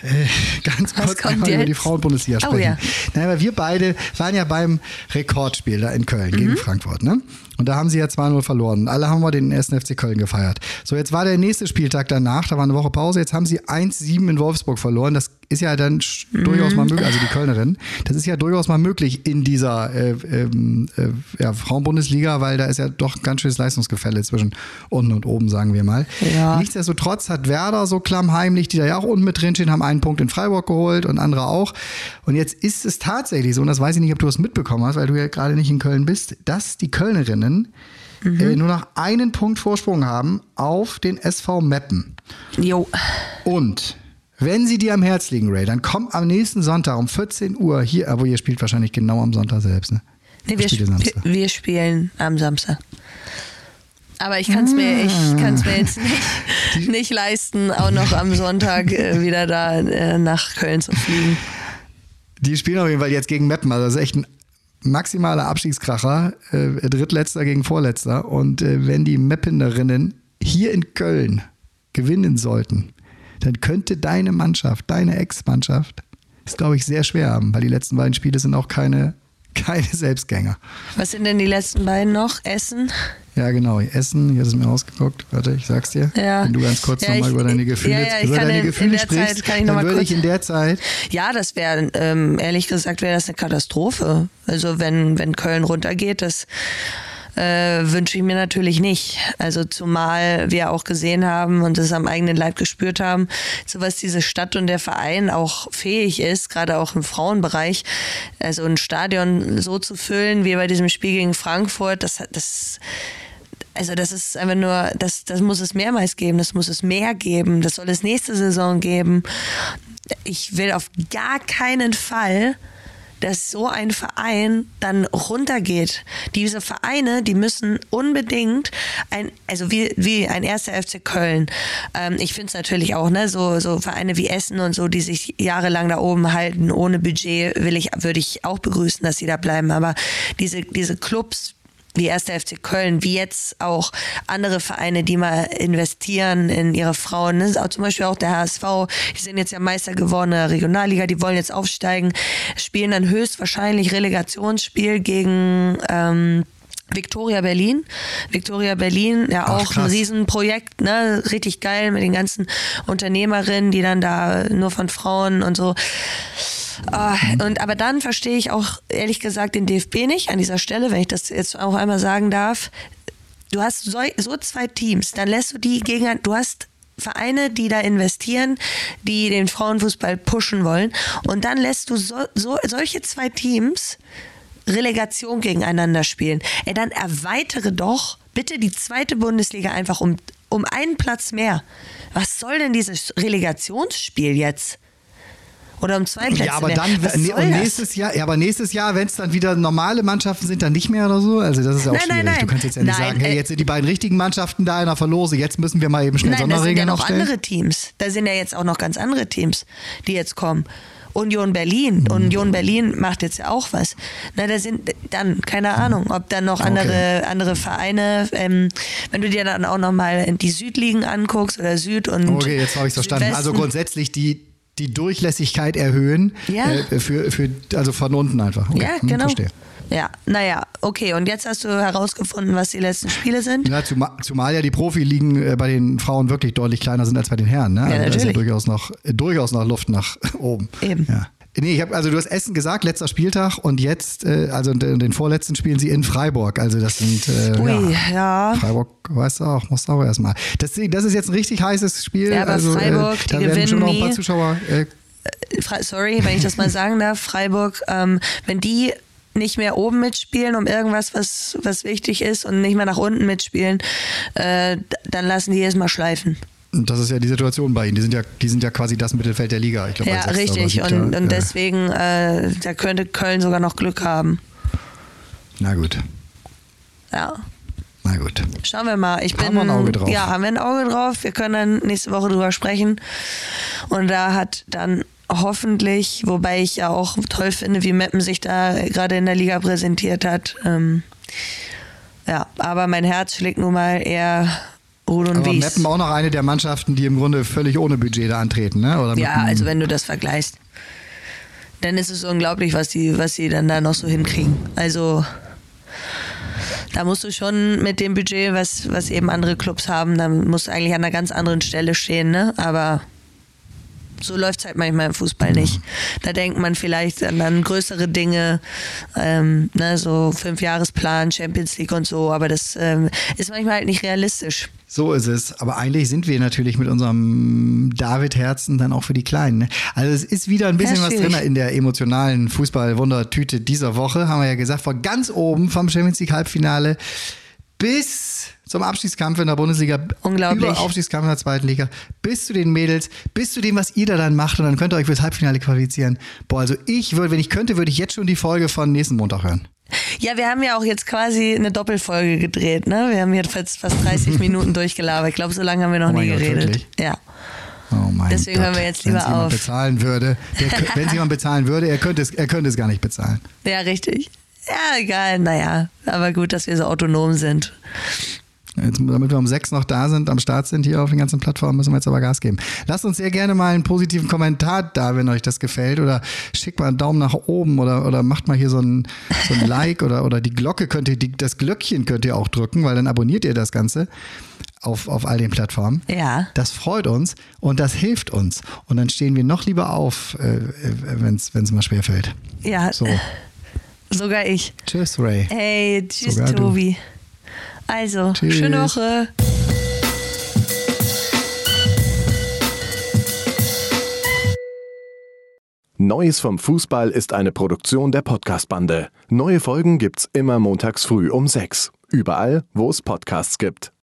[0.03, 0.25] äh,
[0.65, 2.63] ganz Was kurz einmal über die Frauenbundesliga Oh, sprechen.
[2.63, 2.79] ja.
[3.13, 4.81] Naja, weil wir beide waren ja beim
[5.13, 6.37] Rekordspiel da in Köln Mhm.
[6.37, 7.21] gegen Frankfurt, ne?
[7.59, 8.87] Und da haben sie ja 2-0 verloren.
[8.89, 10.61] Alle haben wir den ersten FC Köln gefeiert.
[10.85, 13.61] So, jetzt war der nächste Spieltag danach, da war eine Woche Pause, jetzt haben sie
[13.67, 15.15] 1-7 in Wolfsburg verloren.
[15.15, 16.01] Das ist ja dann
[16.33, 16.45] Mhm.
[16.45, 20.11] durchaus mal möglich, also die Kölnerin, das ist ja durchaus mal möglich in dieser äh,
[20.31, 21.09] ähm, äh,
[21.43, 24.55] ja, Frauenbundesliga, weil da ist ja doch ein ganz schönes Leistungsgefälle zwischen
[24.91, 26.05] unten und oben, sagen wir mal.
[26.35, 26.59] Ja.
[26.59, 30.21] Nichtsdestotrotz hat Werder so klammheimlich, die da ja auch unten mit drinstehen, haben einen Punkt
[30.21, 31.75] in Freiburg geholt und andere auch.
[32.25, 34.85] Und jetzt ist es tatsächlich so, und das weiß ich nicht, ob du es mitbekommen
[34.85, 37.73] hast, weil du ja gerade nicht in Köln bist, dass die Kölnerinnen
[38.25, 42.17] äh, nur noch einen Punkt Vorsprung haben auf den SV Meppen.
[42.59, 42.89] Jo.
[43.45, 43.97] Und
[44.39, 47.83] wenn sie dir am Herz liegen, Ray, dann komm am nächsten Sonntag um 14 Uhr
[47.83, 50.03] hier, aber ihr spielt wahrscheinlich genau am Sonntag selbst, ne?
[50.47, 52.79] Nee, wir, sp wir spielen am Samstag.
[54.19, 58.35] Aber ich kann es mir, ich kann's mir jetzt nicht, nicht leisten, auch noch am
[58.35, 61.37] Sonntag äh, wieder da äh, nach Köln zu fliegen.
[62.41, 63.73] Die spielen auf jeden Fall jetzt gegen Meppen.
[63.73, 64.27] Also das ist echt ein
[64.83, 66.35] maximaler Abstiegskracher.
[66.53, 68.27] Äh, Drittletzter gegen Vorletzter.
[68.27, 71.43] Und wenn die Meppenderinnen hier in Köln
[71.93, 72.93] gewinnen sollten,
[73.41, 76.03] dann könnte deine Mannschaft, deine Ex-Mannschaft,
[76.45, 79.15] es glaube ich sehr schwer haben, weil die letzten beiden Spiele sind auch keine,
[79.65, 80.57] keine Selbstgänger.
[80.97, 82.39] Was sind denn die letzten beiden noch?
[82.45, 82.93] Essen?
[83.35, 83.81] Ja, genau.
[83.81, 85.27] Essen, hier ist es mir ausgeguckt.
[85.31, 86.11] Warte, ich sag's dir.
[86.17, 86.45] Ja.
[86.45, 88.53] Wenn du ganz kurz Ja, nochmal ich- über deine Gefühle, ja, ja, ich über deine
[88.53, 90.79] in- in Gefühle der sprichst, ich dann würde kurz- ich in der Zeit
[91.11, 94.29] Ja, das wäre, ähm, ehrlich gesagt, wäre das eine Katastrophe.
[94.47, 96.47] Also wenn, wenn Köln runtergeht, das
[97.37, 99.19] äh, wünsche ich mir natürlich nicht.
[99.39, 103.29] Also zumal wir auch gesehen haben und es am eigenen Leib gespürt haben,
[103.67, 107.85] zu was diese Stadt und der Verein auch fähig ist, gerade auch im Frauenbereich,
[108.41, 112.81] also ein Stadion so zu füllen wie bei diesem Spiel gegen Frankfurt, das, das
[113.75, 117.15] also das ist einfach nur, das, das muss es mehrmals geben, das muss es mehr
[117.15, 119.23] geben, das soll es nächste Saison geben.
[120.25, 122.57] Ich will auf gar keinen Fall,
[123.27, 126.05] dass so ein Verein dann runtergeht.
[126.37, 128.71] Diese Vereine, die müssen unbedingt
[129.11, 131.47] ein, also wie, wie ein erster FC Köln.
[131.93, 135.01] Ähm, ich finde es natürlich auch, ne, so, so Vereine wie Essen und so, die
[135.01, 139.27] sich jahrelang da oben halten, ohne Budget, will ich, würde ich auch begrüßen, dass sie
[139.27, 139.73] da bleiben.
[139.73, 139.97] Aber
[140.39, 141.57] diese, diese Clubs,
[141.97, 142.25] wie 1.
[142.25, 143.93] FC Köln, wie jetzt auch
[144.27, 147.39] andere Vereine, die mal investieren in ihre Frauen.
[147.39, 147.53] Ne?
[147.59, 148.63] Auch zum Beispiel auch der HSV,
[149.17, 152.13] die sind jetzt ja Meister geworden in der Regionalliga, die wollen jetzt aufsteigen,
[152.57, 156.45] spielen dann höchstwahrscheinlich Relegationsspiel gegen ähm,
[156.89, 157.85] Victoria Berlin.
[158.31, 159.93] Victoria Berlin, ja Ach, auch ein krass.
[159.93, 161.23] Riesenprojekt, ne?
[161.33, 162.47] Richtig geil mit den ganzen
[162.87, 165.75] Unternehmerinnen, die dann da nur von Frauen und so.
[166.91, 170.91] Ah, Und aber dann verstehe ich auch ehrlich gesagt den DFB nicht an dieser Stelle,
[170.91, 172.71] wenn ich das jetzt auch einmal sagen darf.
[173.53, 177.69] Du hast so, so zwei Teams, dann lässt du die gegen, du hast Vereine, die
[177.69, 178.59] da investieren,
[179.03, 180.93] die den Frauenfußball pushen wollen,
[181.27, 183.99] und dann lässt du so, so, solche zwei Teams
[184.67, 186.41] Relegation gegeneinander spielen.
[186.65, 190.17] Ey, dann erweitere doch bitte die zweite Bundesliga einfach um,
[190.49, 191.63] um einen Platz mehr.
[192.15, 194.79] Was soll denn dieses Relegationsspiel jetzt?
[195.81, 196.77] Oder um zwei Plätze Ja, aber mehr?
[196.77, 197.61] dann Was nee, und das?
[197.61, 200.89] nächstes Jahr, ja, aber nächstes Jahr, wenn es dann wieder normale Mannschaften sind, dann nicht
[200.89, 201.41] mehr oder so.
[201.41, 202.35] Also das ist ja auch Nein, nein, schwierig.
[202.35, 202.47] Du nein.
[202.49, 204.81] kannst jetzt ja nicht Nein, sagen, hey, äh, jetzt sind die beiden richtigen Mannschaften da
[204.81, 207.01] in der Verlose, jetzt müssen wir mal eben schnell Nein, da sind ja Sonderregeln noch
[207.01, 207.21] aufstellen.
[207.21, 207.91] andere Teams.
[207.99, 209.67] Da sind ja jetzt auch noch ganz andere Teams,
[210.07, 210.65] die jetzt kommen.
[211.13, 212.07] Union Berlin.
[212.11, 213.97] Union Berlin macht jetzt ja auch was.
[214.35, 218.69] Na, da sind dann, keine Ahnung, ob dann noch andere, andere Vereine, ähm,
[219.13, 222.29] wenn du dir dann auch nochmal die Südligen anguckst oder Süd und.
[222.29, 223.33] Okay, jetzt habe ich verstanden.
[223.35, 224.43] Also grundsätzlich die,
[224.79, 226.71] die Durchlässigkeit erhöhen Ja.
[226.73, 228.69] äh, für, für, also von unten einfach.
[228.71, 229.25] Okay, Ja, hm, genau.
[229.25, 229.49] Verstehe.
[229.89, 231.13] Ja, naja, okay.
[231.15, 233.69] Und jetzt hast du herausgefunden, was die letzten Spiele sind.
[233.69, 237.29] Ja, zumal, zumal ja die Profiligen äh, bei den Frauen wirklich deutlich kleiner sind als
[237.29, 237.75] bei den Herren.
[237.75, 237.83] Ne?
[237.83, 238.35] Also da ist ja natürlich.
[238.35, 240.69] durchaus noch, äh, durchaus noch Luft nach oben.
[240.83, 241.07] Eben.
[241.09, 241.29] Ja.
[241.59, 244.99] Nee, ich habe also du hast Essen gesagt, letzter Spieltag und jetzt, äh, also den,
[244.99, 246.59] den vorletzten spielen sie in Freiburg.
[246.59, 248.13] Also das sind äh, Ui, ja.
[248.13, 248.55] ja.
[248.61, 250.35] Freiburg, weißt du auch, musst du auch erstmal.
[250.59, 252.31] Das, das ist jetzt ein richtig heißes Spiel.
[252.33, 254.11] Ja, aber also, Freiburg, die da werden gewinnen schon noch ein paar.
[254.13, 254.57] Zuschauer.
[254.69, 254.87] Äh,
[255.63, 258.93] Fra- sorry, wenn ich das mal sagen darf, Freiburg, ähm, wenn die
[259.35, 263.27] nicht mehr oben mitspielen um irgendwas, was, was wichtig ist und nicht mehr nach unten
[263.27, 263.79] mitspielen,
[264.35, 266.37] äh, dann lassen die erstmal schleifen.
[266.73, 267.95] Und das ist ja die Situation bei ihnen.
[267.95, 269.89] Die sind ja, die sind ja quasi das Mittelfeld der Liga.
[269.89, 270.83] Ich glaube, Ja, richtig.
[270.83, 274.41] Und, und äh, deswegen, äh, da könnte Köln sogar noch Glück haben.
[275.59, 275.99] Na gut,
[277.13, 277.35] Ja.
[278.05, 278.43] na gut.
[278.63, 279.23] Schauen wir mal.
[279.25, 280.09] Ich Haben bin, wir ein Auge drauf.
[280.09, 281.23] Ja, haben wir ein Auge drauf.
[281.25, 283.01] Wir können dann nächste Woche drüber sprechen.
[283.89, 288.75] Und da hat dann hoffentlich, wobei ich ja auch toll finde, wie Meppen sich da
[288.89, 290.57] gerade in der Liga präsentiert hat.
[290.65, 291.03] Ähm,
[292.27, 294.49] ja, aber mein Herz schlägt nun mal eher
[295.07, 295.65] Und Aber Wies.
[295.65, 299.01] Meppen auch noch eine der Mannschaften, die im Grunde völlig ohne Budget da antreten, ne?
[299.01, 300.57] Oder Ja, also wenn du das vergleichst,
[301.81, 304.57] dann ist es unglaublich, was die, was sie dann da noch so hinkriegen.
[304.75, 305.25] Also
[306.93, 310.67] da musst du schon mit dem Budget, was, was eben andere Clubs haben, dann musst
[310.67, 312.55] du eigentlich an einer ganz anderen Stelle stehen, ne?
[312.57, 313.01] Aber
[314.21, 315.81] so läuft es halt manchmal im Fußball nicht.
[316.23, 318.61] Da denkt man vielleicht an dann größere Dinge,
[319.17, 324.03] ähm, ne, so Fünfjahresplan, Champions League und so, aber das ähm, ist manchmal halt nicht
[324.03, 324.69] realistisch.
[324.89, 325.53] So ist es.
[325.61, 329.59] Aber eigentlich sind wir natürlich mit unserem David-Herzen dann auch für die Kleinen.
[329.59, 329.69] Ne?
[329.95, 334.29] Also es ist wieder ein bisschen Ja, was drin in der emotionalen Fußball-Wundertüte dieser Woche,
[334.29, 336.97] haben wir ja gesagt, von ganz oben vom Champions League Halbfinale
[337.79, 340.65] bis zum Abstiegskampf in der Bundesliga, Unglaublich.
[340.65, 341.89] über Aufstiegskampf in der zweiten Liga,
[342.23, 344.93] bis zu den Mädels, bis zu dem, was ihr da dann macht und dann könnt
[344.93, 346.19] ihr euch fürs Halbfinale qualifizieren.
[346.49, 349.17] Boah, also ich würde, wenn ich könnte, würde ich jetzt schon die Folge von nächsten
[349.17, 349.69] Montag hören.
[350.19, 353.11] Ja, wir haben ja auch jetzt quasi eine Doppelfolge gedreht, ne?
[353.13, 355.29] Wir haben jetzt fast, fast 30 Minuten durchgelabert.
[355.29, 356.65] Ich glaube, so lange haben wir noch Oh nie Gott, geredet.
[356.65, 356.87] wirklich?
[356.99, 357.17] Ja.
[357.93, 358.65] Oh mein Deswegen Gott.
[358.67, 359.53] hören wir jetzt Wenn's lieber jemand auf.
[359.53, 360.37] bezahlen würde,
[360.97, 363.41] wenn es jemand bezahlen würde, er könnte, es, er könnte es gar nicht bezahlen.
[363.65, 364.29] Ja, richtig.
[364.69, 365.89] Ja, egal, naja.
[366.07, 367.73] Aber gut, dass wir so autonom sind.
[368.83, 371.41] Jetzt, damit wir um sechs noch da sind, am Start sind hier auf den ganzen
[371.41, 372.59] Plattformen, müssen wir jetzt aber Gas geben.
[372.87, 375.99] Lasst uns sehr gerne mal einen positiven Kommentar da, wenn euch das gefällt.
[375.99, 376.21] Oder
[376.55, 379.09] schickt mal einen Daumen nach oben oder, oder macht mal hier so ein,
[379.49, 382.49] so ein Like oder, oder die Glocke könnt ihr, die, das Glöckchen könnt ihr auch
[382.49, 384.09] drücken, weil dann abonniert ihr das Ganze
[384.83, 386.03] auf, auf all den Plattformen.
[386.09, 386.49] Ja.
[386.53, 388.61] Das freut uns und das hilft uns.
[388.87, 392.35] Und dann stehen wir noch lieber auf, äh, wenn es mal schwerfällt.
[392.63, 393.07] Ja, So,
[394.11, 394.73] sogar ich.
[394.87, 395.47] tschüss Ray.
[395.49, 396.63] Hey, tschüss, Sogar du.
[396.65, 396.97] Tobi.
[397.87, 398.55] Also, Tschüss.
[398.55, 399.29] schöne Woche.
[405.99, 409.09] Neues vom Fußball ist eine Produktion der Podcast-Bande.
[409.31, 411.91] Neue Folgen gibt's immer montags früh um sechs.
[412.11, 413.93] Überall, wo es Podcasts gibt.